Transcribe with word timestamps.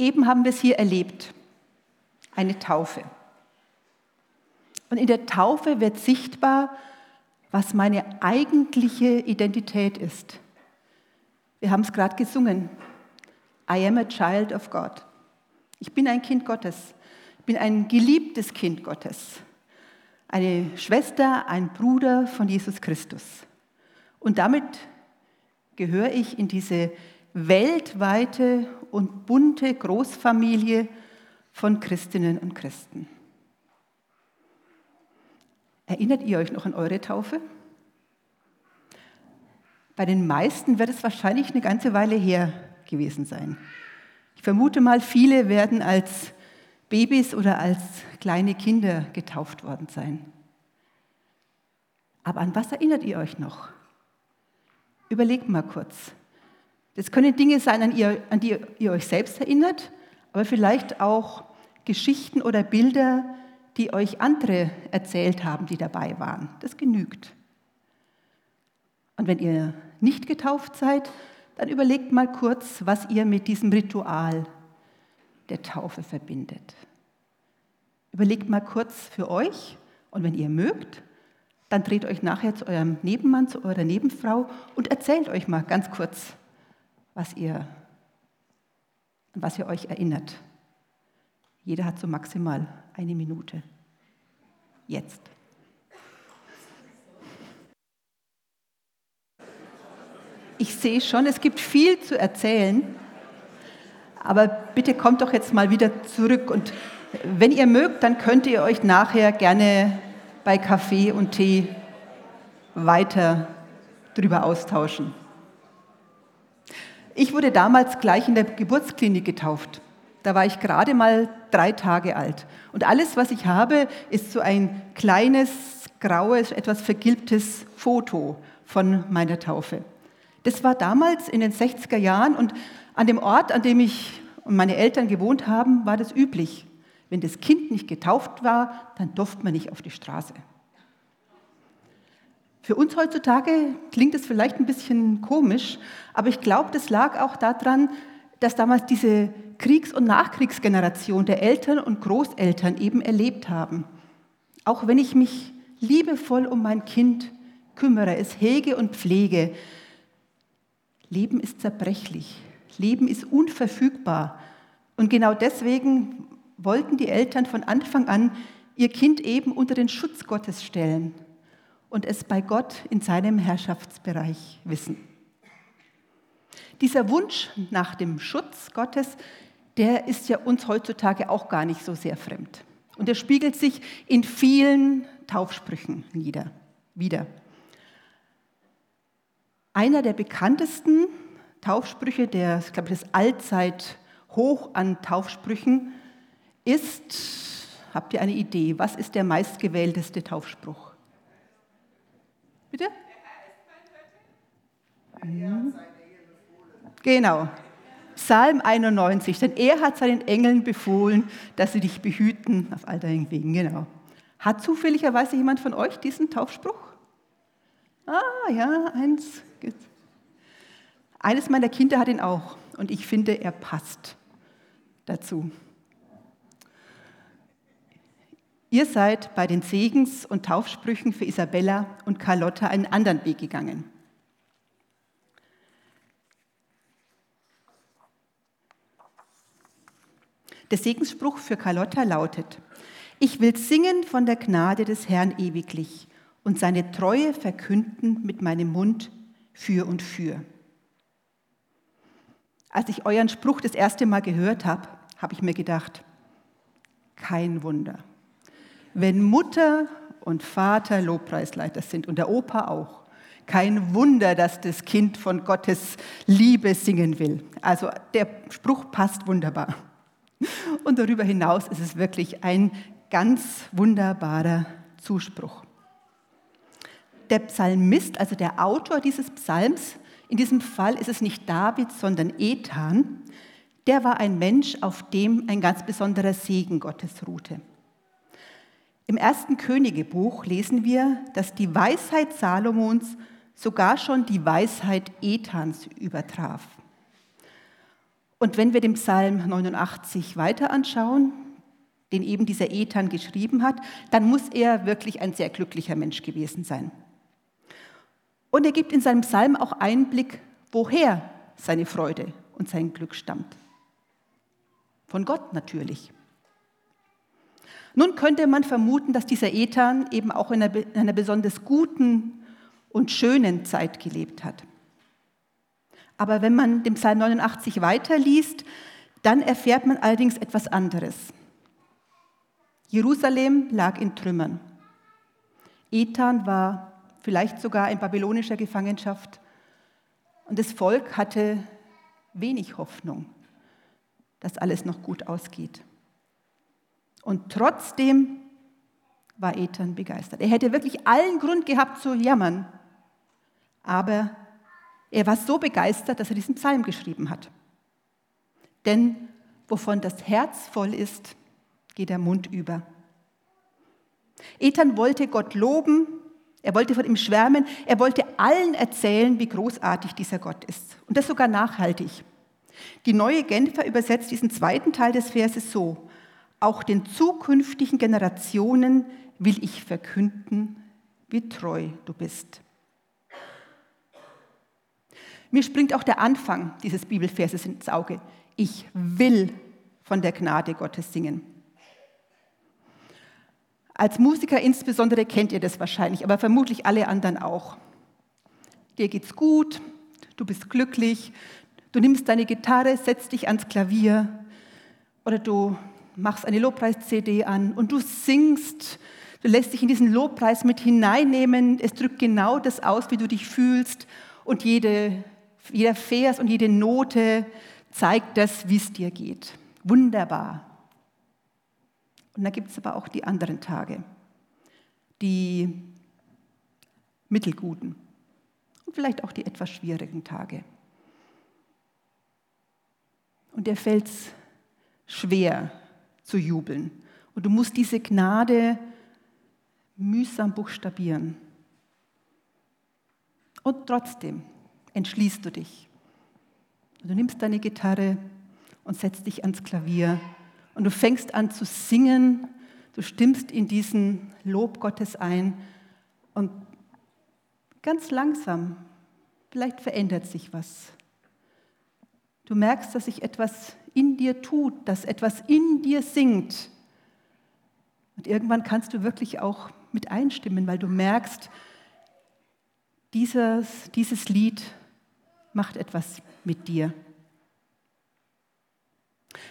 Eben 0.00 0.26
haben 0.26 0.44
wir 0.44 0.48
es 0.48 0.60
hier 0.62 0.78
erlebt, 0.78 1.34
eine 2.34 2.58
Taufe. 2.58 3.02
Und 4.88 4.96
in 4.96 5.06
der 5.06 5.26
Taufe 5.26 5.78
wird 5.78 5.98
sichtbar, 5.98 6.74
was 7.50 7.74
meine 7.74 8.22
eigentliche 8.22 9.18
Identität 9.18 9.98
ist. 9.98 10.40
Wir 11.60 11.70
haben 11.70 11.82
es 11.82 11.92
gerade 11.92 12.16
gesungen. 12.16 12.70
I 13.70 13.86
am 13.86 13.98
a 13.98 14.04
child 14.04 14.54
of 14.54 14.70
God. 14.70 15.04
Ich 15.80 15.92
bin 15.92 16.08
ein 16.08 16.22
Kind 16.22 16.46
Gottes. 16.46 16.94
Ich 17.40 17.44
bin 17.44 17.58
ein 17.58 17.86
geliebtes 17.86 18.54
Kind 18.54 18.82
Gottes. 18.82 19.40
Eine 20.28 20.78
Schwester, 20.78 21.46
ein 21.46 21.74
Bruder 21.74 22.26
von 22.26 22.48
Jesus 22.48 22.80
Christus. 22.80 23.22
Und 24.18 24.38
damit 24.38 24.64
gehöre 25.76 26.10
ich 26.10 26.38
in 26.38 26.48
diese 26.48 26.90
weltweite 27.34 28.66
und 28.92 29.26
bunte 29.26 29.72
Großfamilie 29.74 30.88
von 31.52 31.80
Christinnen 31.80 32.38
und 32.38 32.54
Christen. 32.54 33.08
Erinnert 35.86 36.22
ihr 36.22 36.38
euch 36.38 36.52
noch 36.52 36.66
an 36.66 36.74
eure 36.74 37.00
Taufe? 37.00 37.40
Bei 39.96 40.06
den 40.06 40.26
meisten 40.26 40.78
wird 40.78 40.88
es 40.88 41.02
wahrscheinlich 41.02 41.50
eine 41.50 41.60
ganze 41.60 41.92
Weile 41.92 42.16
her 42.16 42.52
gewesen 42.88 43.24
sein. 43.24 43.58
Ich 44.36 44.42
vermute 44.42 44.80
mal, 44.80 45.00
viele 45.00 45.48
werden 45.48 45.82
als 45.82 46.32
Babys 46.88 47.34
oder 47.34 47.58
als 47.58 47.80
kleine 48.20 48.54
Kinder 48.54 49.06
getauft 49.12 49.64
worden 49.64 49.88
sein. 49.88 50.24
Aber 52.22 52.40
an 52.40 52.54
was 52.54 52.72
erinnert 52.72 53.04
ihr 53.04 53.18
euch 53.18 53.38
noch? 53.38 53.68
Überlegt 55.08 55.48
mal 55.48 55.62
kurz. 55.62 56.12
Das 56.94 57.10
können 57.10 57.36
Dinge 57.36 57.60
sein, 57.60 57.82
an, 57.82 57.96
ihr, 57.96 58.22
an 58.30 58.40
die 58.40 58.58
ihr 58.78 58.92
euch 58.92 59.06
selbst 59.06 59.40
erinnert, 59.40 59.92
aber 60.32 60.44
vielleicht 60.44 61.00
auch 61.00 61.44
Geschichten 61.84 62.42
oder 62.42 62.62
Bilder, 62.62 63.24
die 63.76 63.92
euch 63.92 64.20
andere 64.20 64.70
erzählt 64.90 65.44
haben, 65.44 65.66
die 65.66 65.76
dabei 65.76 66.18
waren. 66.18 66.48
Das 66.60 66.76
genügt. 66.76 67.32
Und 69.16 69.26
wenn 69.26 69.38
ihr 69.38 69.74
nicht 70.00 70.26
getauft 70.26 70.76
seid, 70.76 71.10
dann 71.56 71.68
überlegt 71.68 72.10
mal 72.10 72.30
kurz, 72.30 72.82
was 72.84 73.08
ihr 73.10 73.24
mit 73.24 73.46
diesem 73.46 73.70
Ritual 73.70 74.46
der 75.50 75.62
Taufe 75.62 76.02
verbindet. 76.02 76.74
Überlegt 78.12 78.48
mal 78.48 78.60
kurz 78.60 79.08
für 79.08 79.30
euch 79.30 79.76
und 80.10 80.22
wenn 80.22 80.34
ihr 80.34 80.48
mögt, 80.48 81.02
dann 81.68 81.84
dreht 81.84 82.04
euch 82.04 82.22
nachher 82.22 82.54
zu 82.54 82.66
eurem 82.66 82.98
Nebenmann, 83.02 83.46
zu 83.46 83.64
eurer 83.64 83.84
Nebenfrau 83.84 84.48
und 84.74 84.88
erzählt 84.88 85.28
euch 85.28 85.48
mal 85.48 85.62
ganz 85.62 85.90
kurz, 85.90 86.34
was 87.14 87.34
ihr, 87.34 87.66
was 89.34 89.58
ihr 89.58 89.66
euch 89.66 89.86
erinnert. 89.86 90.36
Jeder 91.64 91.84
hat 91.84 91.98
so 91.98 92.06
maximal 92.06 92.66
eine 92.94 93.14
Minute. 93.14 93.62
Jetzt. 94.86 95.20
Ich 100.58 100.74
sehe 100.74 101.00
schon, 101.00 101.26
es 101.26 101.40
gibt 101.40 101.58
viel 101.58 101.98
zu 102.00 102.18
erzählen, 102.18 102.94
aber 104.22 104.46
bitte 104.46 104.94
kommt 104.94 105.22
doch 105.22 105.32
jetzt 105.32 105.54
mal 105.54 105.70
wieder 105.70 106.02
zurück 106.02 106.50
und 106.50 106.72
wenn 107.24 107.50
ihr 107.50 107.66
mögt, 107.66 108.02
dann 108.02 108.18
könnt 108.18 108.46
ihr 108.46 108.62
euch 108.62 108.82
nachher 108.82 109.32
gerne 109.32 109.98
bei 110.44 110.58
Kaffee 110.58 111.12
und 111.12 111.32
Tee 111.32 111.68
weiter 112.74 113.48
drüber 114.14 114.44
austauschen. 114.44 115.14
Ich 117.20 117.34
wurde 117.34 117.52
damals 117.52 117.98
gleich 117.98 118.28
in 118.28 118.34
der 118.34 118.44
Geburtsklinik 118.44 119.26
getauft. 119.26 119.82
Da 120.22 120.34
war 120.34 120.46
ich 120.46 120.58
gerade 120.58 120.94
mal 120.94 121.28
drei 121.50 121.70
Tage 121.70 122.16
alt. 122.16 122.46
Und 122.72 122.88
alles, 122.88 123.14
was 123.14 123.30
ich 123.30 123.44
habe, 123.44 123.88
ist 124.08 124.32
so 124.32 124.40
ein 124.40 124.80
kleines, 124.94 125.50
graues, 126.00 126.50
etwas 126.50 126.80
vergilbtes 126.80 127.66
Foto 127.76 128.36
von 128.64 129.04
meiner 129.10 129.38
Taufe. 129.38 129.84
Das 130.44 130.64
war 130.64 130.74
damals 130.74 131.28
in 131.28 131.40
den 131.40 131.52
60er 131.52 131.98
Jahren 131.98 132.34
und 132.34 132.54
an 132.94 133.06
dem 133.06 133.18
Ort, 133.18 133.52
an 133.52 133.60
dem 133.60 133.80
ich 133.80 134.22
und 134.44 134.56
meine 134.56 134.76
Eltern 134.76 135.06
gewohnt 135.06 135.46
haben, 135.46 135.84
war 135.84 135.98
das 135.98 136.16
üblich. 136.16 136.66
Wenn 137.10 137.20
das 137.20 137.38
Kind 137.40 137.70
nicht 137.70 137.86
getauft 137.86 138.42
war, 138.42 138.94
dann 138.96 139.14
durfte 139.14 139.44
man 139.44 139.52
nicht 139.52 139.72
auf 139.72 139.82
die 139.82 139.90
Straße. 139.90 140.32
Für 142.70 142.76
uns 142.76 142.96
heutzutage 142.96 143.50
klingt 143.90 144.14
es 144.14 144.24
vielleicht 144.24 144.60
ein 144.60 144.64
bisschen 144.64 145.22
komisch, 145.22 145.80
aber 146.14 146.28
ich 146.28 146.40
glaube, 146.40 146.70
das 146.72 146.88
lag 146.88 147.20
auch 147.20 147.34
daran, 147.34 147.90
dass 148.38 148.54
damals 148.54 148.86
diese 148.86 149.30
Kriegs- 149.58 149.92
und 149.92 150.04
Nachkriegsgeneration 150.04 151.26
der 151.26 151.42
Eltern 151.42 151.80
und 151.80 152.00
Großeltern 152.00 152.78
eben 152.78 153.00
erlebt 153.00 153.48
haben. 153.48 153.86
Auch 154.64 154.86
wenn 154.86 154.98
ich 154.98 155.16
mich 155.16 155.52
liebevoll 155.80 156.46
um 156.46 156.62
mein 156.62 156.84
Kind 156.84 157.32
kümmere, 157.74 158.14
es 158.14 158.40
hege 158.40 158.76
und 158.76 158.94
pflege, 158.94 159.52
Leben 161.08 161.40
ist 161.40 161.62
zerbrechlich, 161.62 162.36
Leben 162.78 163.08
ist 163.08 163.24
unverfügbar. 163.24 164.38
Und 164.96 165.10
genau 165.10 165.34
deswegen 165.34 166.28
wollten 166.56 166.98
die 166.98 167.08
Eltern 167.08 167.46
von 167.46 167.64
Anfang 167.64 168.06
an 168.06 168.30
ihr 168.76 168.90
Kind 168.90 169.20
eben 169.22 169.50
unter 169.50 169.74
den 169.74 169.88
Schutz 169.88 170.24
Gottes 170.24 170.62
stellen 170.62 171.12
und 171.90 172.06
es 172.06 172.24
bei 172.24 172.40
Gott 172.40 172.74
in 172.88 173.00
seinem 173.00 173.38
Herrschaftsbereich 173.38 174.60
wissen. 174.64 174.96
Dieser 176.80 177.10
Wunsch 177.10 177.50
nach 177.70 177.94
dem 177.94 178.18
Schutz 178.18 178.70
Gottes, 178.72 179.16
der 179.76 180.08
ist 180.08 180.28
ja 180.28 180.38
uns 180.38 180.66
heutzutage 180.66 181.28
auch 181.28 181.48
gar 181.48 181.64
nicht 181.64 181.84
so 181.84 181.94
sehr 181.94 182.16
fremd. 182.16 182.64
Und 182.96 183.08
er 183.08 183.14
spiegelt 183.14 183.56
sich 183.56 183.82
in 184.06 184.24
vielen 184.24 185.04
Taufsprüchen 185.26 186.04
nieder, 186.12 186.50
wieder. 186.94 187.26
Einer 189.72 190.02
der 190.02 190.12
bekanntesten 190.12 191.06
Taufsprüche, 191.60 192.26
der, 192.26 192.58
ich 192.58 192.72
glaube, 192.72 192.88
das 192.88 193.04
Allzeit 193.12 193.98
hoch 194.30 194.70
an 194.74 195.00
Taufsprüchen, 195.02 195.92
ist, 196.64 197.68
habt 197.94 198.12
ihr 198.12 198.20
eine 198.20 198.32
Idee, 198.32 198.78
was 198.78 198.96
ist 198.96 199.14
der 199.14 199.24
meistgewählteste 199.24 200.22
Taufspruch? 200.22 200.89
Bitte? 202.80 202.90
Mhm. 205.22 205.74
Genau. 207.02 207.48
Psalm 208.14 208.60
91, 208.62 209.38
denn 209.38 209.56
er 209.56 209.80
hat 209.80 209.98
seinen 209.98 210.26
Engeln 210.26 210.62
befohlen, 210.62 211.28
dass 211.56 211.72
sie 211.72 211.80
dich 211.80 212.00
behüten 212.00 212.72
auf 212.72 212.86
all 212.86 212.98
deinen 212.98 213.30
Wegen. 213.30 213.52
Genau. 213.52 213.86
Hat 214.38 214.62
zufälligerweise 214.62 215.36
jemand 215.36 215.60
von 215.60 215.74
euch 215.74 215.98
diesen 215.98 216.30
Taufspruch? 216.30 216.78
Ah, 218.06 218.50
ja, 218.50 218.92
eins. 218.94 219.42
Eines 221.18 221.50
meiner 221.50 221.68
Kinder 221.68 221.98
hat 221.98 222.08
ihn 222.08 222.20
auch 222.20 222.56
und 222.78 222.90
ich 222.90 223.06
finde, 223.06 223.42
er 223.42 223.52
passt 223.52 224.16
dazu. 225.04 225.50
Ihr 228.72 228.86
seid 228.86 229.34
bei 229.34 229.48
den 229.48 229.62
Segens- 229.62 230.24
und 230.24 230.46
Taufsprüchen 230.46 231.12
für 231.12 231.24
Isabella 231.24 231.86
und 232.04 232.20
Carlotta 232.20 232.68
einen 232.68 232.86
anderen 232.86 233.24
Weg 233.24 233.38
gegangen. 233.38 233.84
Der 240.70 240.78
Segensspruch 240.78 241.38
für 241.38 241.56
Carlotta 241.56 242.04
lautet, 242.04 242.60
ich 243.18 243.40
will 243.40 243.56
singen 243.56 244.04
von 244.04 244.24
der 244.24 244.36
Gnade 244.36 244.84
des 244.84 245.08
Herrn 245.08 245.34
ewiglich 245.36 246.06
und 246.44 246.60
seine 246.60 246.92
Treue 246.92 247.34
verkünden 247.34 248.22
mit 248.22 248.40
meinem 248.40 248.70
Mund 248.70 249.10
für 249.52 249.84
und 249.84 250.00
für. 250.00 250.44
Als 252.70 252.88
ich 252.88 253.04
euren 253.04 253.28
Spruch 253.28 253.60
das 253.60 253.74
erste 253.74 254.06
Mal 254.06 254.20
gehört 254.20 254.64
habe, 254.64 254.88
habe 255.18 255.32
ich 255.34 255.42
mir 255.42 255.54
gedacht, 255.54 256.04
kein 257.16 257.64
Wunder 257.64 257.98
wenn 258.94 259.22
Mutter 259.22 259.86
und 260.20 260.42
Vater 260.42 261.00
Lobpreisleiter 261.00 261.82
sind 261.82 262.08
und 262.08 262.16
der 262.16 262.28
Opa 262.28 262.68
auch. 262.68 263.00
Kein 263.46 263.94
Wunder, 263.94 264.34
dass 264.34 264.60
das 264.60 264.84
Kind 264.84 265.16
von 265.16 265.44
Gottes 265.44 265.96
Liebe 266.26 266.74
singen 266.74 267.18
will. 267.18 267.42
Also 267.62 267.90
der 268.14 268.28
Spruch 268.50 268.90
passt 268.92 269.26
wunderbar. 269.26 269.74
Und 270.84 270.98
darüber 270.98 271.24
hinaus 271.24 271.66
ist 271.68 271.80
es 271.80 271.96
wirklich 271.96 272.44
ein 272.44 272.70
ganz 273.10 273.64
wunderbarer 273.72 274.66
Zuspruch. 275.02 275.64
Der 277.28 277.40
Psalmist, 277.40 278.18
also 278.18 278.34
der 278.34 278.64
Autor 278.64 279.00
dieses 279.00 279.30
Psalms, 279.30 279.96
in 280.28 280.36
diesem 280.36 280.60
Fall 280.60 280.94
ist 280.94 281.08
es 281.08 281.20
nicht 281.20 281.48
David, 281.48 281.90
sondern 281.92 282.32
Ethan, 282.38 283.22
der 283.86 284.04
war 284.04 284.20
ein 284.20 284.38
Mensch, 284.38 284.76
auf 284.80 285.10
dem 285.10 285.46
ein 285.48 285.60
ganz 285.60 285.84
besonderer 285.84 286.34
Segen 286.34 286.78
Gottes 286.78 287.26
ruhte. 287.26 287.60
Im 289.10 289.16
ersten 289.16 289.56
Königebuch 289.56 290.46
lesen 290.46 290.84
wir, 290.84 291.16
dass 291.34 291.52
die 291.52 291.74
Weisheit 291.74 292.32
Salomons 292.32 293.16
sogar 293.56 293.96
schon 293.96 294.24
die 294.24 294.46
Weisheit 294.46 295.10
Ethans 295.20 295.88
übertraf. 295.98 296.64
Und 298.38 298.56
wenn 298.56 298.72
wir 298.72 298.80
den 298.80 298.94
Psalm 298.94 299.48
89 299.48 300.36
weiter 300.36 300.70
anschauen, 300.70 301.32
den 302.12 302.22
eben 302.22 302.46
dieser 302.46 302.70
Ethan 302.70 303.08
geschrieben 303.08 303.64
hat, 303.64 303.80
dann 304.12 304.28
muss 304.28 304.48
er 304.50 304.86
wirklich 304.86 305.20
ein 305.20 305.34
sehr 305.34 305.48
glücklicher 305.48 305.96
Mensch 305.96 306.22
gewesen 306.22 306.62
sein. 306.62 306.92
Und 308.52 308.64
er 308.64 308.70
gibt 308.70 308.92
in 308.92 309.00
seinem 309.00 309.22
Psalm 309.22 309.56
auch 309.56 309.72
Einblick, 309.72 310.40
woher 310.70 311.28
seine 311.56 311.84
Freude 311.84 312.32
und 312.52 312.68
sein 312.68 312.92
Glück 312.92 313.16
stammt. 313.16 313.56
Von 315.08 315.24
Gott 315.24 315.52
natürlich. 315.52 316.12
Nun 317.94 318.14
könnte 318.14 318.46
man 318.46 318.64
vermuten, 318.64 319.12
dass 319.12 319.26
dieser 319.26 319.52
Ethan 319.52 320.06
eben 320.12 320.30
auch 320.30 320.50
in 320.50 320.62
einer, 320.62 320.74
in 320.74 320.96
einer 320.96 321.12
besonders 321.12 321.64
guten 321.64 322.44
und 322.90 323.10
schönen 323.10 323.64
Zeit 323.64 324.00
gelebt 324.00 324.44
hat. 324.44 324.64
Aber 326.16 326.42
wenn 326.42 326.54
man 326.54 326.82
den 326.82 326.94
Psalm 326.94 327.18
89 327.18 327.80
weiterliest, 327.80 328.64
dann 329.22 329.42
erfährt 329.42 329.86
man 329.86 329.96
allerdings 329.96 330.36
etwas 330.36 330.66
anderes. 330.68 331.14
Jerusalem 332.88 333.68
lag 333.70 334.00
in 334.00 334.14
Trümmern. 334.14 334.60
Ethan 335.90 336.46
war 336.46 336.92
vielleicht 337.20 337.60
sogar 337.60 337.90
in 337.90 337.98
babylonischer 337.98 338.56
Gefangenschaft 338.56 339.40
und 340.46 340.58
das 340.58 340.72
Volk 340.72 341.16
hatte 341.16 341.62
wenig 342.32 342.78
Hoffnung, 342.78 343.26
dass 344.40 344.58
alles 344.58 344.84
noch 344.84 345.02
gut 345.02 345.26
ausgeht. 345.26 345.82
Und 347.22 347.52
trotzdem 347.52 348.40
war 349.36 349.56
Ethan 349.56 349.94
begeistert. 349.94 350.40
Er 350.40 350.48
hätte 350.48 350.72
wirklich 350.72 351.06
allen 351.06 351.38
Grund 351.38 351.66
gehabt 351.66 352.02
zu 352.02 352.14
jammern, 352.14 352.66
aber 353.82 354.36
er 355.10 355.26
war 355.26 355.36
so 355.36 355.58
begeistert, 355.58 356.20
dass 356.20 356.28
er 356.28 356.34
diesen 356.34 356.54
Psalm 356.54 356.82
geschrieben 356.82 357.30
hat. 357.30 357.50
Denn 358.84 359.28
wovon 359.68 360.00
das 360.00 360.26
Herz 360.26 360.68
voll 360.68 360.94
ist, 360.94 361.36
geht 361.94 362.10
der 362.10 362.18
Mund 362.18 362.48
über. 362.52 362.82
Ethan 364.58 364.96
wollte 364.96 365.26
Gott 365.26 365.54
loben, 365.54 366.06
er 366.62 366.74
wollte 366.74 366.94
von 366.94 367.04
ihm 367.04 367.16
schwärmen, 367.16 367.66
er 367.86 367.98
wollte 367.98 368.24
allen 368.38 368.74
erzählen, 368.74 369.38
wie 369.38 369.48
großartig 369.48 370.12
dieser 370.12 370.38
Gott 370.38 370.64
ist. 370.64 370.96
Und 371.06 371.16
das 371.16 371.26
sogar 371.26 371.48
nachhaltig. 371.48 372.24
Die 373.06 373.12
neue 373.12 373.42
Genfer 373.42 373.86
übersetzt 373.86 374.30
diesen 374.30 374.50
zweiten 374.50 374.92
Teil 374.92 375.12
des 375.12 375.30
Verses 375.30 375.72
so, 375.72 376.09
auch 376.60 376.82
den 376.82 377.06
zukünftigen 377.06 377.98
Generationen 377.98 379.06
will 379.38 379.62
ich 379.64 379.82
verkünden, 379.82 380.76
wie 381.28 381.48
treu 381.48 381.88
du 382.04 382.12
bist. 382.12 382.60
Mir 385.50 385.62
springt 385.62 385.94
auch 385.94 386.02
der 386.02 386.20
Anfang 386.20 386.74
dieses 386.82 387.06
Bibelverses 387.06 387.66
ins 387.66 387.88
Auge. 387.88 388.20
Ich 388.56 388.86
will 388.92 389.52
von 390.02 390.20
der 390.20 390.32
Gnade 390.32 390.74
Gottes 390.74 391.12
singen. 391.12 391.42
Als 393.94 394.18
Musiker 394.18 394.60
insbesondere 394.60 395.26
kennt 395.26 395.52
ihr 395.52 395.60
das 395.60 395.80
wahrscheinlich, 395.80 396.24
aber 396.24 396.38
vermutlich 396.38 396.86
alle 396.86 397.08
anderen 397.08 397.36
auch. 397.36 397.76
Dir 398.98 399.08
geht's 399.08 399.34
gut, 399.34 399.80
du 400.36 400.44
bist 400.44 400.70
glücklich, 400.70 401.32
du 401.92 402.00
nimmst 402.00 402.28
deine 402.28 402.46
Gitarre, 402.46 402.96
setzt 402.96 403.32
dich 403.32 403.48
ans 403.48 403.68
Klavier 403.68 404.28
oder 405.24 405.38
du 405.38 405.76
machst 406.20 406.46
eine 406.46 406.58
Lobpreis-CD 406.58 407.44
an 407.44 407.72
und 407.72 407.92
du 407.92 408.00
singst, 408.00 408.98
du 409.42 409.48
lässt 409.48 409.72
dich 409.72 409.82
in 409.82 409.88
diesen 409.88 410.12
Lobpreis 410.12 410.64
mit 410.64 410.80
hineinnehmen. 410.80 411.78
Es 411.80 411.92
drückt 411.92 412.18
genau 412.18 412.58
das 412.58 412.82
aus, 412.82 413.10
wie 413.10 413.16
du 413.16 413.26
dich 413.26 413.46
fühlst 413.46 414.06
und 414.44 414.64
jede 414.64 415.24
jeder 415.72 415.94
Vers 415.94 416.38
und 416.38 416.48
jede 416.48 416.68
Note 416.68 417.46
zeigt 417.90 418.36
das, 418.36 418.68
wie 418.68 418.76
es 418.76 418.92
dir 418.92 419.10
geht. 419.10 419.52
Wunderbar. 419.84 420.66
Und 422.36 422.44
dann 422.44 422.52
gibt 422.52 422.70
es 422.70 422.78
aber 422.78 422.96
auch 422.96 423.08
die 423.08 423.24
anderen 423.24 423.60
Tage, 423.60 424.02
die 425.20 425.82
mittelguten 427.28 427.96
und 428.86 428.94
vielleicht 428.94 429.24
auch 429.24 429.32
die 429.32 429.46
etwas 429.46 429.70
schwierigen 429.70 430.24
Tage. 430.24 430.64
Und 433.52 433.66
dir 433.66 433.76
fällt 433.76 434.06
es 434.06 434.30
schwer 435.06 435.70
zu 436.30 436.38
jubeln. 436.38 436.90
Und 437.34 437.44
du 437.44 437.50
musst 437.50 437.76
diese 437.76 438.00
Gnade 438.00 438.78
mühsam 439.96 440.54
buchstabieren. 440.54 441.36
Und 443.62 443.86
trotzdem, 443.86 444.42
entschließt 444.94 445.44
du 445.44 445.50
dich. 445.50 445.88
Du 447.02 447.14
nimmst 447.14 447.42
deine 447.42 447.58
Gitarre 447.58 448.16
und 448.84 448.96
setzt 448.96 449.26
dich 449.26 449.42
ans 449.44 449.62
Klavier 449.62 450.18
und 450.74 450.84
du 450.84 450.90
fängst 450.90 451.34
an 451.34 451.50
zu 451.50 451.64
singen, 451.64 452.48
du 452.94 453.02
stimmst 453.02 453.50
in 453.50 453.68
diesen 453.68 454.32
Lob 454.44 454.80
Gottes 454.80 455.16
ein 455.16 455.54
und 456.34 456.50
ganz 457.82 458.10
langsam, 458.10 458.76
vielleicht 459.50 459.80
verändert 459.80 460.26
sich 460.26 460.52
was. 460.52 460.92
Du 462.44 462.54
merkst, 462.54 462.94
dass 462.94 463.04
sich 463.04 463.22
etwas 463.22 463.76
in 463.94 464.16
dir 464.16 464.42
tut, 464.42 464.74
dass 464.86 465.04
etwas 465.04 465.42
in 465.46 465.82
dir 465.82 466.02
singt. 466.02 466.70
Und 468.16 468.26
irgendwann 468.26 468.62
kannst 468.62 468.92
du 468.92 469.02
wirklich 469.02 469.40
auch 469.40 469.70
mit 469.92 470.10
einstimmen, 470.10 470.66
weil 470.66 470.78
du 470.78 470.86
merkst, 470.86 471.50
dieses, 473.14 473.90
dieses 473.94 474.28
Lied 474.28 474.62
macht 475.52 475.76
etwas 475.76 476.22
mit 476.44 476.68
dir. 476.68 476.92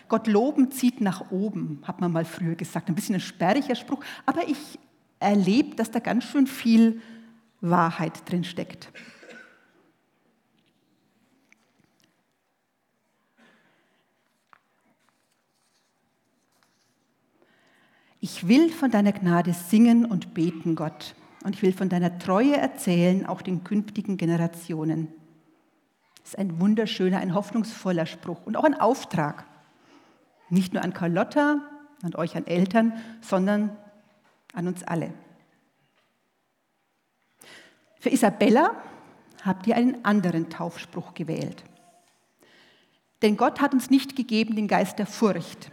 Gott 0.08 0.28
loben 0.28 0.72
zieht 0.72 1.02
nach 1.02 1.32
oben, 1.32 1.82
hat 1.84 2.02
man 2.02 2.12
mal 2.12 2.26
früher 2.26 2.56
gesagt. 2.56 2.90
Ein 2.90 2.96
bisschen 2.96 3.16
ein 3.16 3.22
sperriger 3.22 3.76
Spruch, 3.76 4.04
aber 4.26 4.48
ich 4.48 4.80
erlebe, 5.20 5.76
dass 5.76 5.92
da 5.92 6.00
ganz 6.00 6.26
schön 6.26 6.48
viel 6.48 7.02
Wahrheit 7.62 8.30
drin 8.30 8.44
steckt. 8.44 8.92
Ich 18.22 18.48
will 18.48 18.70
von 18.70 18.92
deiner 18.92 19.14
Gnade 19.14 19.54
singen 19.54 20.06
und 20.06 20.34
beten, 20.34 20.76
Gott. 20.76 21.16
Und 21.44 21.56
ich 21.56 21.62
will 21.62 21.72
von 21.72 21.88
deiner 21.88 22.20
Treue 22.20 22.58
erzählen, 22.58 23.26
auch 23.26 23.42
den 23.42 23.64
künftigen 23.64 24.18
Generationen. 24.18 25.08
Das 26.18 26.34
ist 26.34 26.40
ein 26.40 26.60
wunderschöner, 26.60 27.20
ein 27.20 27.34
hoffnungsvoller 27.34 28.06
Spruch 28.06 28.46
und 28.46 28.58
auch 28.58 28.66
ein 28.66 28.80
Auftrag. 28.80 29.46
Nicht 30.50 30.74
nur 30.74 30.84
an 30.84 30.94
Carlotta, 30.94 31.62
an 32.04 32.16
euch, 32.16 32.36
an 32.36 32.46
Eltern, 32.46 32.94
sondern 33.22 33.76
an 34.54 34.68
uns 34.68 34.84
alle. 34.84 35.14
Für 38.00 38.10
Isabella 38.10 38.72
habt 39.44 39.66
ihr 39.68 39.76
einen 39.76 40.04
anderen 40.04 40.50
Taufspruch 40.50 41.14
gewählt. 41.14 41.64
Denn 43.22 43.38
Gott 43.38 43.62
hat 43.62 43.74
uns 43.74 43.90
nicht 43.90 44.16
gegeben 44.16 44.56
den 44.56 44.68
Geist 44.68 45.00
der 45.00 45.06
Furcht, 45.06 45.72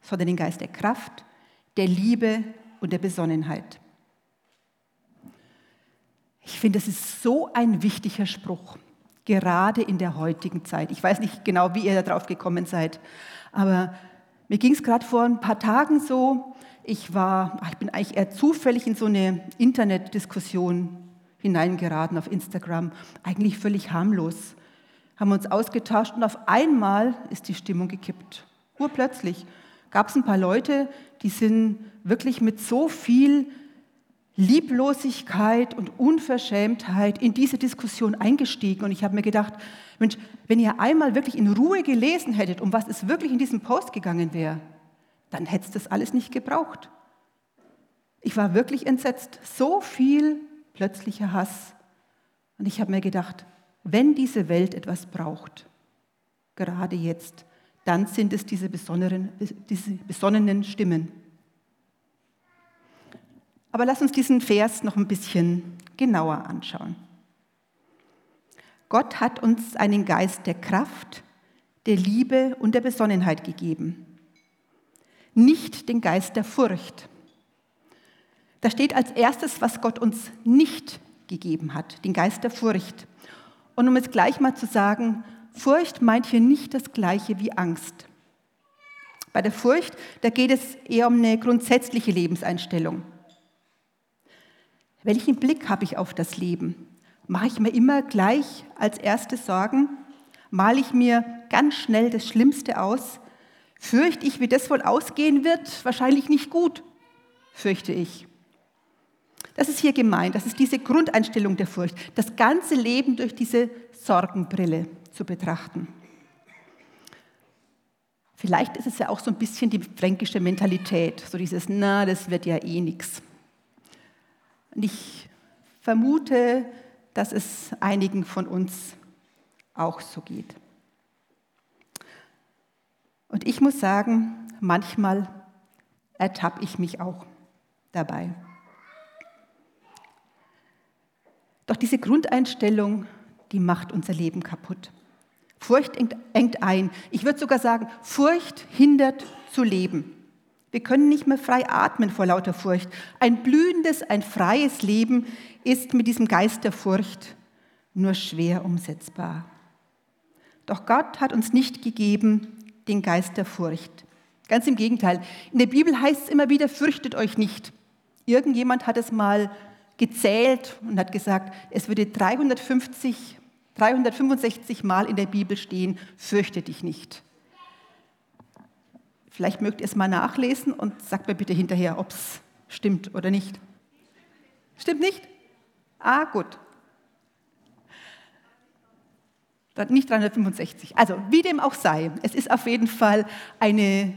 sondern 0.00 0.26
den 0.26 0.36
Geist 0.36 0.60
der 0.60 0.68
Kraft, 0.68 1.24
der 1.78 1.86
Liebe 1.86 2.44
und 2.80 2.92
der 2.92 2.98
Besonnenheit. 2.98 3.80
Ich 6.42 6.58
finde, 6.58 6.78
das 6.78 6.88
ist 6.88 7.22
so 7.22 7.50
ein 7.54 7.82
wichtiger 7.82 8.26
Spruch 8.26 8.76
gerade 9.24 9.82
in 9.82 9.98
der 9.98 10.16
heutigen 10.16 10.64
Zeit. 10.64 10.90
Ich 10.90 11.02
weiß 11.02 11.20
nicht 11.20 11.44
genau, 11.44 11.74
wie 11.74 11.80
ihr 11.80 12.02
darauf 12.02 12.26
gekommen 12.26 12.64
seid, 12.64 12.98
aber 13.52 13.94
mir 14.48 14.56
ging 14.56 14.72
es 14.72 14.82
gerade 14.82 15.04
vor 15.04 15.22
ein 15.22 15.40
paar 15.40 15.58
Tagen 15.58 16.00
so. 16.00 16.56
Ich 16.82 17.12
war, 17.12 17.60
ich 17.70 17.76
bin 17.76 17.90
eigentlich 17.90 18.16
eher 18.16 18.30
zufällig 18.30 18.86
in 18.86 18.94
so 18.94 19.04
eine 19.04 19.46
Internetdiskussion 19.58 20.96
hineingeraten 21.36 22.16
auf 22.16 22.32
Instagram, 22.32 22.92
eigentlich 23.22 23.58
völlig 23.58 23.92
harmlos. 23.92 24.56
Haben 25.16 25.32
uns 25.32 25.50
ausgetauscht 25.50 26.14
und 26.16 26.24
auf 26.24 26.48
einmal 26.48 27.14
ist 27.28 27.48
die 27.48 27.54
Stimmung 27.54 27.88
gekippt. 27.88 28.46
Urplötzlich 28.78 29.44
gab 29.90 30.08
es 30.08 30.16
ein 30.16 30.24
paar 30.24 30.38
Leute, 30.38 30.88
die 31.22 31.30
sind 31.30 31.78
wirklich 32.04 32.40
mit 32.40 32.60
so 32.60 32.88
viel 32.88 33.46
Lieblosigkeit 34.36 35.74
und 35.74 35.98
Unverschämtheit 35.98 37.20
in 37.20 37.34
diese 37.34 37.58
Diskussion 37.58 38.14
eingestiegen. 38.14 38.84
Und 38.84 38.92
ich 38.92 39.02
habe 39.02 39.14
mir 39.14 39.22
gedacht, 39.22 39.54
Mensch, 39.98 40.16
wenn 40.46 40.60
ihr 40.60 40.78
einmal 40.78 41.16
wirklich 41.16 41.36
in 41.36 41.52
Ruhe 41.52 41.82
gelesen 41.82 42.32
hättet, 42.32 42.60
um 42.60 42.72
was 42.72 42.86
es 42.86 43.08
wirklich 43.08 43.32
in 43.32 43.38
diesem 43.38 43.60
Post 43.60 43.92
gegangen 43.92 44.32
wäre, 44.32 44.60
dann 45.30 45.44
hätte 45.44 45.66
es 45.66 45.70
das 45.72 45.86
alles 45.88 46.14
nicht 46.14 46.32
gebraucht. 46.32 46.88
Ich 48.20 48.36
war 48.36 48.54
wirklich 48.54 48.86
entsetzt. 48.86 49.40
So 49.42 49.80
viel 49.80 50.40
plötzlicher 50.72 51.32
Hass. 51.32 51.74
Und 52.58 52.66
ich 52.66 52.80
habe 52.80 52.92
mir 52.92 53.00
gedacht, 53.00 53.44
wenn 53.82 54.14
diese 54.14 54.48
Welt 54.48 54.74
etwas 54.74 55.06
braucht, 55.06 55.66
gerade 56.54 56.94
jetzt, 56.94 57.44
dann 57.88 58.06
sind 58.06 58.34
es 58.34 58.44
diese, 58.44 58.68
diese 58.68 59.92
besonnenen 60.06 60.62
Stimmen. 60.62 61.08
Aber 63.72 63.86
lass 63.86 64.02
uns 64.02 64.12
diesen 64.12 64.42
Vers 64.42 64.82
noch 64.82 64.96
ein 64.96 65.08
bisschen 65.08 65.62
genauer 65.96 66.44
anschauen. 66.46 66.96
Gott 68.90 69.20
hat 69.20 69.42
uns 69.42 69.74
einen 69.74 70.04
Geist 70.04 70.46
der 70.46 70.52
Kraft, 70.52 71.22
der 71.86 71.96
Liebe 71.96 72.56
und 72.58 72.74
der 72.74 72.82
Besonnenheit 72.82 73.42
gegeben. 73.42 74.18
Nicht 75.32 75.88
den 75.88 76.02
Geist 76.02 76.36
der 76.36 76.44
Furcht. 76.44 77.08
Da 78.60 78.70
steht 78.70 78.94
als 78.94 79.12
erstes, 79.12 79.62
was 79.62 79.80
Gott 79.80 79.98
uns 79.98 80.30
nicht 80.44 81.00
gegeben 81.26 81.72
hat, 81.72 82.04
den 82.04 82.12
Geist 82.12 82.44
der 82.44 82.50
Furcht. 82.50 83.06
Und 83.76 83.88
um 83.88 83.96
es 83.96 84.10
gleich 84.10 84.40
mal 84.40 84.54
zu 84.54 84.66
sagen, 84.66 85.24
Furcht 85.58 86.00
meint 86.02 86.26
hier 86.26 86.40
nicht 86.40 86.72
das 86.72 86.92
gleiche 86.92 87.40
wie 87.40 87.52
Angst. 87.52 88.06
Bei 89.32 89.42
der 89.42 89.52
Furcht, 89.52 89.94
da 90.20 90.30
geht 90.30 90.50
es 90.50 90.76
eher 90.88 91.08
um 91.08 91.18
eine 91.18 91.38
grundsätzliche 91.38 92.10
Lebenseinstellung. 92.10 93.02
Welchen 95.02 95.36
Blick 95.36 95.68
habe 95.68 95.84
ich 95.84 95.96
auf 95.96 96.14
das 96.14 96.36
Leben? 96.36 96.86
Mache 97.26 97.48
ich 97.48 97.58
mir 97.58 97.70
immer 97.70 98.02
gleich 98.02 98.64
als 98.76 98.98
erstes 98.98 99.46
Sorgen? 99.46 99.88
Male 100.50 100.80
ich 100.80 100.92
mir 100.92 101.24
ganz 101.50 101.74
schnell 101.74 102.08
das 102.08 102.26
Schlimmste 102.26 102.80
aus? 102.80 103.20
Fürchte 103.78 104.26
ich, 104.26 104.40
wie 104.40 104.48
das 104.48 104.70
wohl 104.70 104.82
ausgehen 104.82 105.44
wird? 105.44 105.84
Wahrscheinlich 105.84 106.28
nicht 106.28 106.50
gut, 106.50 106.82
fürchte 107.52 107.92
ich. 107.92 108.26
Das 109.54 109.68
ist 109.68 109.80
hier 109.80 109.92
gemeint, 109.92 110.34
das 110.34 110.46
ist 110.46 110.58
diese 110.58 110.78
Grundeinstellung 110.78 111.56
der 111.56 111.66
Furcht, 111.66 111.96
das 112.14 112.36
ganze 112.36 112.74
Leben 112.74 113.16
durch 113.16 113.34
diese 113.34 113.70
Sorgenbrille 113.92 114.86
zu 115.12 115.24
betrachten. 115.24 115.88
Vielleicht 118.34 118.76
ist 118.76 118.86
es 118.86 118.98
ja 118.98 119.08
auch 119.08 119.18
so 119.18 119.30
ein 119.32 119.36
bisschen 119.36 119.68
die 119.68 119.80
fränkische 119.80 120.38
Mentalität, 120.38 121.20
so 121.20 121.36
dieses, 121.38 121.68
na, 121.68 122.06
das 122.06 122.30
wird 122.30 122.46
ja 122.46 122.62
eh 122.62 122.80
nichts. 122.80 123.20
Und 124.74 124.84
ich 124.84 125.28
vermute, 125.80 126.64
dass 127.14 127.32
es 127.32 127.70
einigen 127.80 128.24
von 128.24 128.46
uns 128.46 128.94
auch 129.74 130.00
so 130.00 130.20
geht. 130.20 130.54
Und 133.28 133.46
ich 133.46 133.60
muss 133.60 133.80
sagen, 133.80 134.48
manchmal 134.60 135.28
ertappe 136.14 136.62
ich 136.62 136.78
mich 136.78 137.00
auch 137.00 137.26
dabei. 137.92 138.34
Doch 141.66 141.76
diese 141.76 141.98
Grundeinstellung, 141.98 143.06
die 143.52 143.60
macht 143.60 143.92
unser 143.92 144.14
Leben 144.14 144.42
kaputt. 144.42 144.90
Furcht 145.58 145.96
engt 146.32 146.62
ein. 146.62 146.90
Ich 147.10 147.24
würde 147.24 147.38
sogar 147.38 147.58
sagen, 147.58 147.88
Furcht 148.02 148.66
hindert 148.70 149.24
zu 149.52 149.62
leben. 149.62 150.14
Wir 150.70 150.80
können 150.80 151.08
nicht 151.08 151.26
mehr 151.26 151.38
frei 151.38 151.68
atmen 151.68 152.10
vor 152.10 152.26
lauter 152.26 152.52
Furcht. 152.52 152.88
Ein 153.20 153.42
blühendes, 153.42 154.02
ein 154.02 154.22
freies 154.22 154.82
Leben 154.82 155.26
ist 155.64 155.94
mit 155.94 156.06
diesem 156.06 156.28
Geist 156.28 156.64
der 156.64 156.72
Furcht 156.72 157.36
nur 157.94 158.14
schwer 158.14 158.64
umsetzbar. 158.64 159.44
Doch 160.66 160.84
Gott 160.86 161.20
hat 161.20 161.32
uns 161.32 161.52
nicht 161.52 161.82
gegeben 161.82 162.58
den 162.86 163.02
Geist 163.02 163.36
der 163.36 163.44
Furcht. 163.44 164.04
Ganz 164.48 164.66
im 164.66 164.76
Gegenteil. 164.76 165.20
In 165.52 165.58
der 165.58 165.66
Bibel 165.66 166.00
heißt 166.00 166.24
es 166.24 166.28
immer 166.28 166.48
wieder, 166.48 166.68
fürchtet 166.68 167.14
euch 167.14 167.38
nicht. 167.38 167.72
Irgendjemand 168.24 168.86
hat 168.86 168.96
es 168.98 169.10
mal 169.10 169.50
gezählt 169.96 170.76
und 170.82 170.98
hat 170.98 171.12
gesagt, 171.12 171.54
es 171.70 171.88
würde 171.88 172.06
350, 172.06 173.37
365 173.78 174.84
Mal 174.84 175.06
in 175.08 175.16
der 175.16 175.26
Bibel 175.26 175.56
stehen, 175.56 175.98
fürchte 176.16 176.62
dich 176.62 176.82
nicht. 176.82 177.22
Vielleicht 179.30 179.60
mögt 179.60 179.80
ihr 179.80 179.84
es 179.84 179.96
mal 179.96 180.08
nachlesen 180.08 180.72
und 180.72 181.00
sagt 181.02 181.28
mir 181.28 181.34
bitte 181.34 181.52
hinterher, 181.52 181.98
ob 181.98 182.10
es 182.10 182.40
stimmt 182.68 183.14
oder 183.14 183.30
nicht. 183.30 183.60
Stimmt 184.76 185.00
nicht? 185.00 185.22
Ah, 185.98 186.24
gut. 186.24 186.58
Nicht 189.88 190.10
365. 190.10 190.96
Also, 190.96 191.22
wie 191.30 191.42
dem 191.42 191.60
auch 191.60 191.74
sei, 191.74 192.10
es 192.22 192.34
ist 192.34 192.50
auf 192.50 192.66
jeden 192.66 192.88
Fall 192.88 193.26
eine 193.60 194.12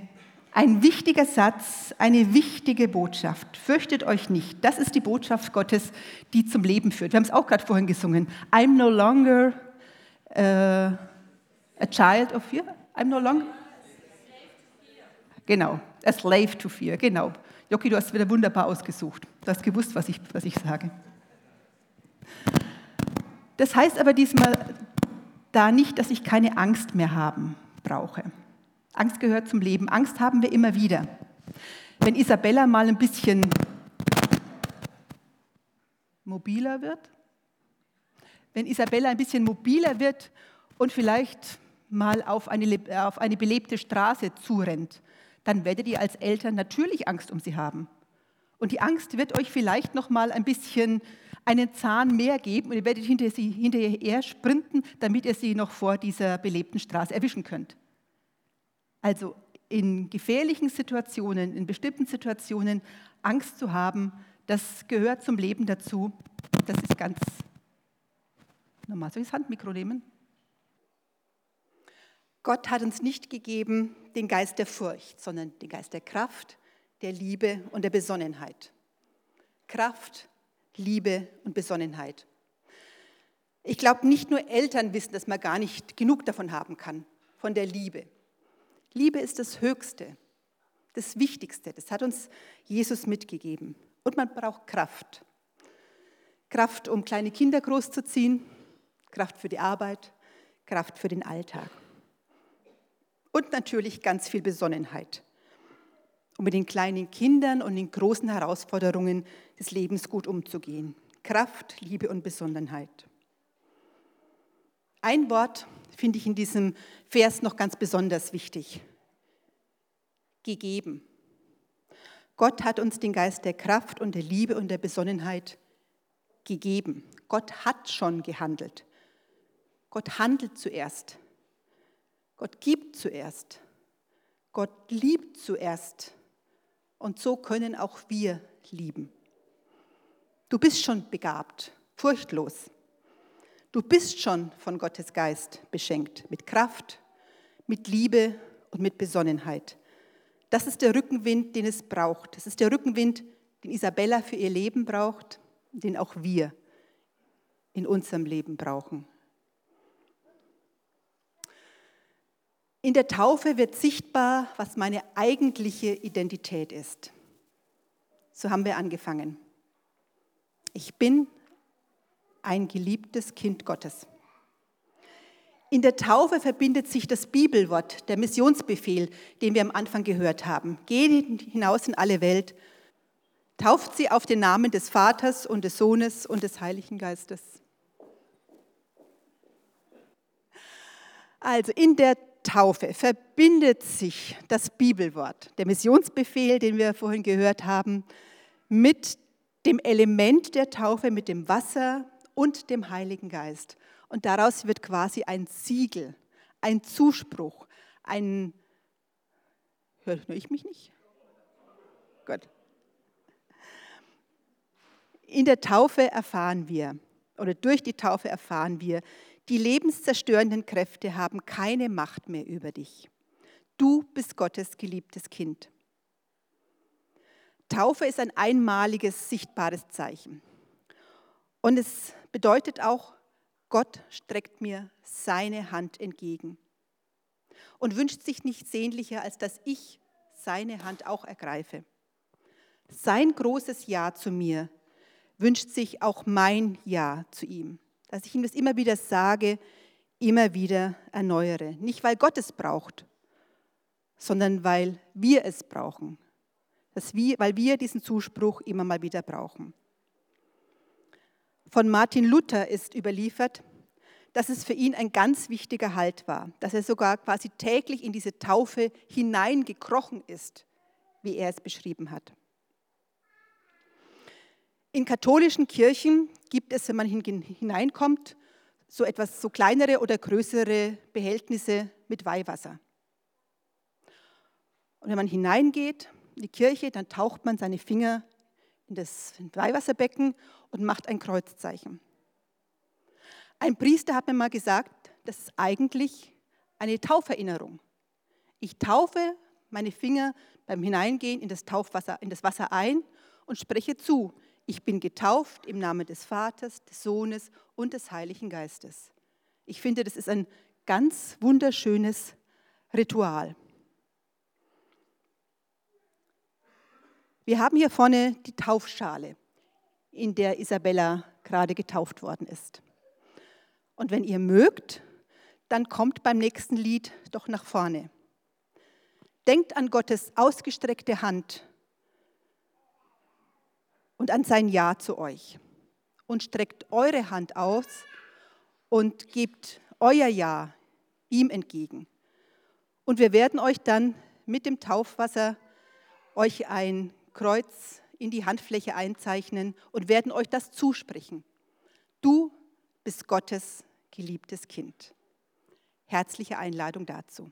ein 0.52 0.84
wichtiger 0.84 1.26
Satz, 1.26 1.96
eine 1.98 2.34
wichtige 2.34 2.88
Botschaft. 2.88 3.56
Fürchtet 3.58 4.04
euch 4.04 4.30
nicht. 4.30 4.64
Das 4.64 4.78
ist 4.78 4.96
die 4.96 5.00
Botschaft 5.00 5.54
Gottes, 5.54 5.92
die 6.34 6.46
zum 6.46 6.64
Leben 6.64 6.92
führt. 6.92 7.14
Wir 7.14 7.18
haben 7.18 7.26
es 7.26 7.32
auch 7.32 7.48
gerade 7.48 7.66
vorhin 7.66 7.88
gesungen. 7.88 8.28
I'm 8.52 8.76
no 8.76 8.90
longer 8.90 9.54
uh, 10.36 10.98
a 11.80 11.88
child 11.90 12.34
of 12.34 12.44
fear. 12.44 12.64
I'm 12.96 13.06
no 13.06 13.20
longer. 13.20 13.46
Genau, 15.46 15.80
a 16.06 16.12
slave 16.12 16.58
to 16.58 16.70
fear. 16.70 16.98
Genau. 16.98 17.32
Joki, 17.70 17.90
du 17.90 17.96
hast 17.96 18.14
wieder 18.14 18.30
wunderbar 18.30 18.66
ausgesucht. 18.66 19.26
Du 19.44 19.48
hast 19.48 19.64
gewusst, 19.64 19.96
was 19.96 20.10
ich, 20.10 20.20
was 20.34 20.44
ich 20.44 20.56
sage. 20.56 20.92
Das 23.58 23.76
heißt 23.76 24.00
aber 24.00 24.14
diesmal 24.14 24.58
da 25.52 25.72
nicht, 25.72 25.98
dass 25.98 26.10
ich 26.10 26.24
keine 26.24 26.58
Angst 26.58 26.96
mehr 26.96 27.16
haben 27.16 27.56
brauche. 27.84 28.24
Angst 28.94 29.20
gehört 29.20 29.48
zum 29.48 29.62
Leben. 29.62 29.90
Angst 29.90 30.20
haben 30.20 30.42
wir 30.42 30.52
immer 30.52 30.76
wieder. 30.76 31.08
Wenn 32.00 32.16
Isabella 32.16 32.68
mal 32.68 32.88
ein 32.88 32.98
bisschen 32.98 33.50
mobiler 36.26 36.82
wird, 36.82 37.12
wenn 38.54 38.66
Isabella 38.66 39.10
ein 39.10 39.18
bisschen 39.18 39.44
mobiler 39.44 40.00
wird 40.00 40.32
und 40.78 40.92
vielleicht 40.92 41.60
mal 41.90 42.22
auf 42.24 42.48
eine, 42.48 42.80
auf 43.06 43.20
eine 43.20 43.38
belebte 43.38 43.78
Straße 43.78 44.34
zurennt, 44.36 45.02
dann 45.44 45.66
werdet 45.66 45.88
ihr 45.88 46.00
als 46.00 46.16
Eltern 46.16 46.56
natürlich 46.56 47.08
Angst 47.08 47.32
um 47.32 47.40
sie 47.40 47.56
haben. 47.56 47.88
Und 48.60 48.72
die 48.72 48.82
Angst 48.82 49.18
wird 49.18 49.38
euch 49.40 49.52
vielleicht 49.52 49.96
noch 49.96 50.10
mal 50.10 50.32
ein 50.32 50.44
bisschen 50.44 51.02
einen 51.46 51.74
Zahn 51.74 52.16
mehr 52.16 52.38
geben 52.38 52.70
und 52.70 52.76
ihr 52.76 52.86
werdet 52.86 53.04
hinter 53.04 53.30
sie 53.32 53.50
hinterher 53.50 54.22
sprinten, 54.22 54.84
damit 55.00 55.26
ihr 55.26 55.34
sie 55.34 55.56
noch 55.56 55.72
vor 55.72 55.98
dieser 55.98 56.38
belebten 56.38 56.80
Straße 56.80 57.14
erwischen 57.14 57.44
könnt. 57.44 57.76
Also 59.02 59.36
in 59.70 60.10
gefährlichen 60.10 60.70
Situationen, 60.70 61.56
in 61.56 61.66
bestimmten 61.66 62.06
Situationen 62.06 62.82
Angst 63.22 63.58
zu 63.58 63.72
haben, 63.72 64.12
das 64.48 64.88
gehört 64.88 65.24
zum 65.24 65.38
Leben 65.38 65.66
dazu. 65.66 66.12
Das 66.66 66.78
ist 66.78 66.98
ganz 66.98 67.18
normal. 68.88 69.12
Soll 69.12 69.24
ich 69.24 69.30
das 69.30 69.34
Handmikro 69.34 69.72
nehmen? 69.72 70.04
Gott 72.44 72.70
hat 72.70 72.82
uns 72.82 73.02
nicht 73.02 73.30
gegeben 73.30 73.96
den 74.16 74.28
Geist 74.28 74.60
der 74.60 74.66
Furcht, 74.66 75.22
sondern 75.22 75.58
den 75.60 75.70
Geist 75.70 75.94
der 75.94 76.02
Kraft, 76.02 76.58
der 77.02 77.14
Liebe 77.14 77.64
und 77.72 77.84
der 77.84 77.92
Besonnenheit. 77.92 78.74
Kraft, 79.68 80.28
Liebe 80.76 81.28
und 81.44 81.54
Besonnenheit. 81.54 82.28
Ich 83.64 83.78
glaube, 83.78 84.08
nicht 84.08 84.32
nur 84.32 84.50
Eltern 84.50 84.94
wissen, 84.94 85.14
dass 85.14 85.28
man 85.28 85.40
gar 85.40 85.60
nicht 85.60 85.96
genug 85.96 86.26
davon 86.26 86.52
haben 86.52 86.78
kann, 86.78 87.06
von 87.38 87.54
der 87.54 87.68
Liebe. 87.68 88.06
Liebe 88.94 89.20
ist 89.20 89.40
das 89.40 89.62
Höchste, 89.62 90.18
das 90.94 91.18
Wichtigste. 91.18 91.74
Das 91.74 91.92
hat 91.92 92.04
uns 92.04 92.30
Jesus 92.66 93.08
mitgegeben. 93.08 93.76
Und 94.04 94.18
man 94.18 94.34
braucht 94.34 94.68
Kraft. 94.68 95.24
Kraft, 96.50 96.90
um 96.90 97.06
kleine 97.06 97.32
Kinder 97.32 97.62
großzuziehen, 97.62 98.46
Kraft 99.10 99.38
für 99.38 99.48
die 99.48 99.60
Arbeit, 99.60 100.14
Kraft 100.66 101.00
für 101.00 101.08
den 101.08 101.24
Alltag. 101.24 101.70
Und 103.32 103.54
natürlich 103.54 104.02
ganz 104.02 104.28
viel 104.28 104.42
Besonnenheit, 104.42 105.24
um 106.38 106.44
mit 106.44 106.54
den 106.54 106.66
kleinen 106.66 107.10
Kindern 107.10 107.62
und 107.62 107.76
den 107.76 107.92
großen 107.92 108.28
Herausforderungen 108.28 109.26
des 109.58 109.72
Lebens 109.72 110.10
gut 110.10 110.28
umzugehen. 110.28 110.96
Kraft, 111.24 111.80
Liebe 111.80 112.10
und 112.10 112.24
Besonnenheit. 112.24 113.08
Ein 115.02 115.30
Wort 115.30 115.68
finde 115.96 116.18
ich 116.18 116.26
in 116.26 116.36
diesem 116.36 116.76
Vers 117.10 117.42
noch 117.42 117.56
ganz 117.56 117.76
besonders 117.76 118.34
wichtig. 118.34 118.82
Gegeben. 120.44 121.02
Gott 122.36 122.64
hat 122.64 122.80
uns 122.80 123.00
den 123.00 123.14
Geist 123.14 123.46
der 123.46 123.54
Kraft 123.54 124.02
und 124.02 124.16
der 124.16 124.24
Liebe 124.24 124.56
und 124.58 124.70
der 124.70 124.80
Besonnenheit 124.80 125.60
gegeben. 126.44 127.04
Gott 127.28 127.66
hat 127.66 127.90
schon 127.90 128.24
gehandelt. 128.24 128.86
Gott 129.90 130.18
handelt 130.18 130.58
zuerst. 130.58 131.18
Gott 132.38 132.60
gibt 132.60 132.96
zuerst. 132.96 133.60
Gott 134.52 134.90
liebt 134.90 135.38
zuerst. 135.38 136.14
Und 136.98 137.20
so 137.20 137.38
können 137.38 137.76
auch 137.76 138.00
wir 138.08 138.42
lieben. 138.72 139.12
Du 140.50 140.60
bist 140.60 140.84
schon 140.84 141.10
begabt, 141.10 141.72
furchtlos. 141.96 142.70
Du 143.72 143.82
bist 143.82 144.20
schon 144.20 144.52
von 144.58 144.78
Gottes 144.78 145.14
Geist 145.14 145.62
beschenkt 145.72 146.30
mit 146.30 146.46
Kraft, 146.46 147.00
mit 147.68 147.88
Liebe 147.88 148.36
und 148.72 148.82
mit 148.82 148.98
Besonnenheit. 148.98 149.78
Das 150.50 150.68
ist 150.68 150.82
der 150.82 150.94
Rückenwind, 150.94 151.56
den 151.56 151.66
es 151.66 151.82
braucht. 151.82 152.36
Das 152.36 152.48
ist 152.48 152.60
der 152.60 152.70
Rückenwind, 152.70 153.24
den 153.64 153.72
Isabella 153.72 154.22
für 154.22 154.36
ihr 154.36 154.50
Leben 154.50 154.84
braucht, 154.84 155.40
den 155.72 155.96
auch 155.96 156.14
wir 156.18 156.54
in 157.72 157.88
unserem 157.88 158.26
Leben 158.26 158.58
brauchen. 158.58 159.08
In 162.82 162.94
der 162.94 163.08
Taufe 163.08 163.58
wird 163.58 163.76
sichtbar, 163.76 164.50
was 164.58 164.76
meine 164.76 165.02
eigentliche 165.16 165.94
Identität 165.94 166.74
ist. 166.74 167.14
So 168.34 168.50
haben 168.50 168.66
wir 168.66 168.76
angefangen. 168.76 169.38
Ich 170.74 170.96
bin 170.96 171.28
ein 172.42 172.68
geliebtes 172.68 173.36
Kind 173.36 173.66
Gottes. 173.66 174.08
In 175.70 175.82
der 175.82 175.96
Taufe 175.96 176.42
verbindet 176.42 176.90
sich 176.90 177.08
das 177.08 177.28
Bibelwort, 177.28 178.10
der 178.10 178.18
Missionsbefehl, 178.18 179.10
den 179.42 179.54
wir 179.54 179.62
am 179.62 179.72
Anfang 179.72 180.04
gehört 180.04 180.46
haben. 180.46 180.78
Geht 180.86 181.42
hinaus 181.44 181.88
in 181.88 181.96
alle 181.96 182.20
Welt, 182.20 182.54
tauft 183.58 183.96
sie 183.96 184.12
auf 184.12 184.26
den 184.26 184.40
Namen 184.40 184.72
des 184.72 184.90
Vaters 184.90 185.46
und 185.46 185.64
des 185.64 185.78
Sohnes 185.78 186.26
und 186.26 186.44
des 186.44 186.60
Heiligen 186.60 186.98
Geistes. 186.98 187.42
Also 191.40 191.72
in 191.74 191.96
der 191.96 192.18
Taufe 192.44 192.94
verbindet 192.94 193.84
sich 193.84 194.36
das 194.48 194.70
Bibelwort, 194.70 195.52
der 195.58 195.68
Missionsbefehl, 195.68 196.60
den 196.60 196.78
wir 196.78 196.94
vorhin 196.94 197.24
gehört 197.24 197.66
haben, 197.66 198.04
mit 198.68 199.18
dem 199.66 199.80
Element 199.80 200.56
der 200.56 200.70
Taufe, 200.70 201.12
mit 201.12 201.28
dem 201.28 201.48
Wasser 201.48 202.06
und 202.42 202.72
dem 202.72 202.90
Heiligen 202.90 203.30
Geist. 203.30 203.78
Und 204.10 204.26
daraus 204.26 204.66
wird 204.66 204.82
quasi 204.82 205.22
ein 205.26 205.46
Siegel, 205.46 206.16
ein 206.60 206.82
Zuspruch, 206.82 207.68
ein... 208.02 208.52
Höre 210.06 210.28
ich 210.30 210.50
mich 210.50 210.64
nicht? 210.64 210.92
Gut. 212.26 212.50
In 215.22 215.46
der 215.46 215.62
Taufe 215.62 216.10
erfahren 216.10 216.68
wir, 216.68 216.98
oder 217.38 217.54
durch 217.54 217.84
die 217.84 217.94
Taufe 217.94 218.28
erfahren 218.28 218.82
wir, 218.82 219.02
die 219.48 219.60
lebenszerstörenden 219.60 220.66
Kräfte 220.66 221.16
haben 221.16 221.46
keine 221.46 221.90
Macht 221.90 222.28
mehr 222.28 222.48
über 222.48 222.72
dich. 222.72 223.08
Du 223.78 224.02
bist 224.16 224.36
Gottes 224.36 224.78
geliebtes 224.78 225.30
Kind. 225.30 225.70
Taufe 227.70 228.08
ist 228.08 228.20
ein 228.20 228.36
einmaliges, 228.36 229.30
sichtbares 229.30 229.88
Zeichen. 229.90 230.42
Und 231.62 231.78
es 231.78 232.14
bedeutet 232.32 232.82
auch, 232.82 233.14
Gott 233.70 234.02
streckt 234.10 234.62
mir 234.62 234.90
seine 235.04 235.72
Hand 235.72 236.00
entgegen 236.00 236.58
und 237.80 237.96
wünscht 237.96 238.24
sich 238.24 238.44
nicht 238.44 238.68
sehnlicher, 238.68 239.22
als 239.22 239.38
dass 239.38 239.62
ich 239.64 240.00
seine 240.34 240.84
Hand 240.84 241.06
auch 241.06 241.24
ergreife. 241.24 241.84
Sein 242.90 243.34
großes 243.34 243.88
Ja 243.88 244.14
zu 244.14 244.32
mir 244.32 244.70
wünscht 245.38 245.70
sich 245.70 246.02
auch 246.02 246.26
mein 246.26 246.78
Ja 246.84 247.26
zu 247.32 247.46
ihm. 247.46 247.80
Dass 248.10 248.26
ich 248.26 248.36
ihm 248.36 248.44
das 248.44 248.54
immer 248.54 248.76
wieder 248.76 248.98
sage, 248.98 249.58
immer 250.20 250.54
wieder 250.54 250.96
erneuere. 251.12 251.74
Nicht, 251.80 252.04
weil 252.04 252.16
Gott 252.16 252.38
es 252.38 252.52
braucht, 252.52 253.06
sondern 254.18 254.64
weil 254.64 255.00
wir 255.14 255.46
es 255.46 255.64
brauchen. 255.64 256.18
Dass 256.94 257.14
wir, 257.16 257.40
weil 257.40 257.56
wir 257.56 257.78
diesen 257.78 258.02
Zuspruch 258.02 258.62
immer 258.62 258.84
mal 258.84 259.02
wieder 259.02 259.22
brauchen. 259.22 259.74
Von 261.74 261.88
Martin 261.88 262.26
Luther 262.26 262.68
ist 262.68 262.96
überliefert, 262.96 263.64
dass 264.34 264.50
es 264.50 264.66
für 264.66 264.74
ihn 264.74 264.94
ein 264.94 265.14
ganz 265.14 265.48
wichtiger 265.48 265.96
Halt 265.96 266.28
war, 266.28 266.52
dass 266.60 266.74
er 266.74 266.84
sogar 266.84 267.16
quasi 267.18 267.50
täglich 267.50 268.04
in 268.04 268.12
diese 268.12 268.38
Taufe 268.38 268.92
hineingekrochen 269.08 270.22
ist, 270.28 270.66
wie 271.22 271.38
er 271.38 271.48
es 271.48 271.62
beschrieben 271.62 272.12
hat. 272.12 272.34
In 274.92 275.06
katholischen 275.06 275.66
Kirchen 275.66 276.30
gibt 276.50 276.74
es, 276.74 276.90
wenn 276.90 276.98
man 276.98 277.08
hineinkommt, 277.08 278.36
so 278.90 279.06
etwas, 279.06 279.40
so 279.40 279.50
kleinere 279.50 280.00
oder 280.02 280.18
größere 280.18 280.98
Behältnisse 281.14 281.90
mit 282.10 282.26
Weihwasser. 282.26 282.82
Und 285.00 285.10
wenn 285.10 285.16
man 285.16 285.28
hineingeht 285.28 286.10
in 286.36 286.42
die 286.42 286.50
Kirche, 286.50 286.92
dann 286.92 287.08
taucht 287.08 287.46
man 287.46 287.58
seine 287.58 287.78
Finger 287.78 288.24
in 288.88 288.96
das 288.96 289.36
Weihwasserbecken 289.54 290.36
und 290.72 290.84
macht 290.84 291.08
ein 291.08 291.20
Kreuzzeichen. 291.20 292.00
Ein 293.60 293.76
Priester 293.76 294.16
hat 294.16 294.28
mir 294.28 294.34
mal 294.34 294.50
gesagt, 294.50 295.12
das 295.26 295.38
ist 295.40 295.54
eigentlich 295.56 296.34
eine 296.80 297.00
Tauferinnerung. 297.00 297.80
Ich 298.60 298.78
taufe 298.80 299.36
meine 299.70 299.92
Finger 299.92 300.34
beim 300.66 300.82
Hineingehen 300.82 301.42
in 301.42 301.50
das 301.50 301.64
Taufwasser, 301.66 302.22
in 302.22 302.30
das 302.30 302.44
Wasser 302.44 302.72
ein 302.72 303.04
und 303.46 303.58
spreche 303.58 303.96
zu, 303.98 304.34
ich 304.66 304.84
bin 304.84 305.00
getauft 305.00 305.66
im 305.66 305.80
Namen 305.80 306.06
des 306.06 306.26
Vaters, 306.26 306.84
des 306.86 307.04
Sohnes 307.04 307.52
und 307.76 307.94
des 307.94 308.12
Heiligen 308.12 308.50
Geistes. 308.50 309.12
Ich 309.66 309.82
finde, 309.82 310.04
das 310.04 310.16
ist 310.16 310.30
ein 310.30 310.48
ganz 310.86 311.38
wunderschönes 311.40 312.36
Ritual. 312.94 313.56
Wir 317.44 317.60
haben 317.60 317.76
hier 317.78 317.90
vorne 317.90 318.36
die 318.46 318.56
Taufschale, 318.56 319.36
in 320.12 320.36
der 320.36 320.60
Isabella 320.60 321.24
gerade 321.44 321.74
getauft 321.74 322.22
worden 322.22 322.48
ist. 322.48 322.82
Und 323.96 324.12
wenn 324.12 324.24
ihr 324.24 324.40
mögt, 324.40 325.02
dann 325.70 325.90
kommt 325.90 326.24
beim 326.24 326.38
nächsten 326.38 326.76
Lied 326.76 327.12
doch 327.32 327.48
nach 327.48 327.66
vorne. 327.66 328.10
Denkt 329.48 329.76
an 329.78 329.90
Gottes 329.90 330.32
ausgestreckte 330.36 331.22
Hand 331.22 331.68
und 334.18 334.32
an 334.32 334.44
sein 334.44 334.70
Ja 334.70 334.98
zu 334.98 335.18
euch. 335.18 335.60
Und 336.28 336.44
streckt 336.44 336.92
eure 336.92 337.30
Hand 337.30 337.56
aus 337.56 337.86
und 338.90 339.30
gebt 339.30 339.82
euer 340.00 340.28
Ja 340.28 340.74
ihm 341.30 341.50
entgegen. 341.50 342.08
Und 343.04 343.20
wir 343.20 343.34
werden 343.34 343.60
euch 343.60 343.80
dann 343.80 344.16
mit 344.46 344.66
dem 344.66 344.80
Taufwasser 344.80 345.58
euch 346.36 346.68
ein 346.70 347.14
Kreuz 347.34 348.01
in 348.22 348.30
die 348.30 348.46
Handfläche 348.46 348.94
einzeichnen 348.94 349.74
und 349.92 350.08
werden 350.08 350.32
euch 350.32 350.48
das 350.48 350.70
zusprechen. 350.70 351.44
Du 352.22 352.52
bist 353.04 353.28
Gottes 353.28 353.84
geliebtes 354.12 354.68
Kind. 354.68 355.16
Herzliche 356.06 356.60
Einladung 356.60 357.08
dazu. 357.08 357.52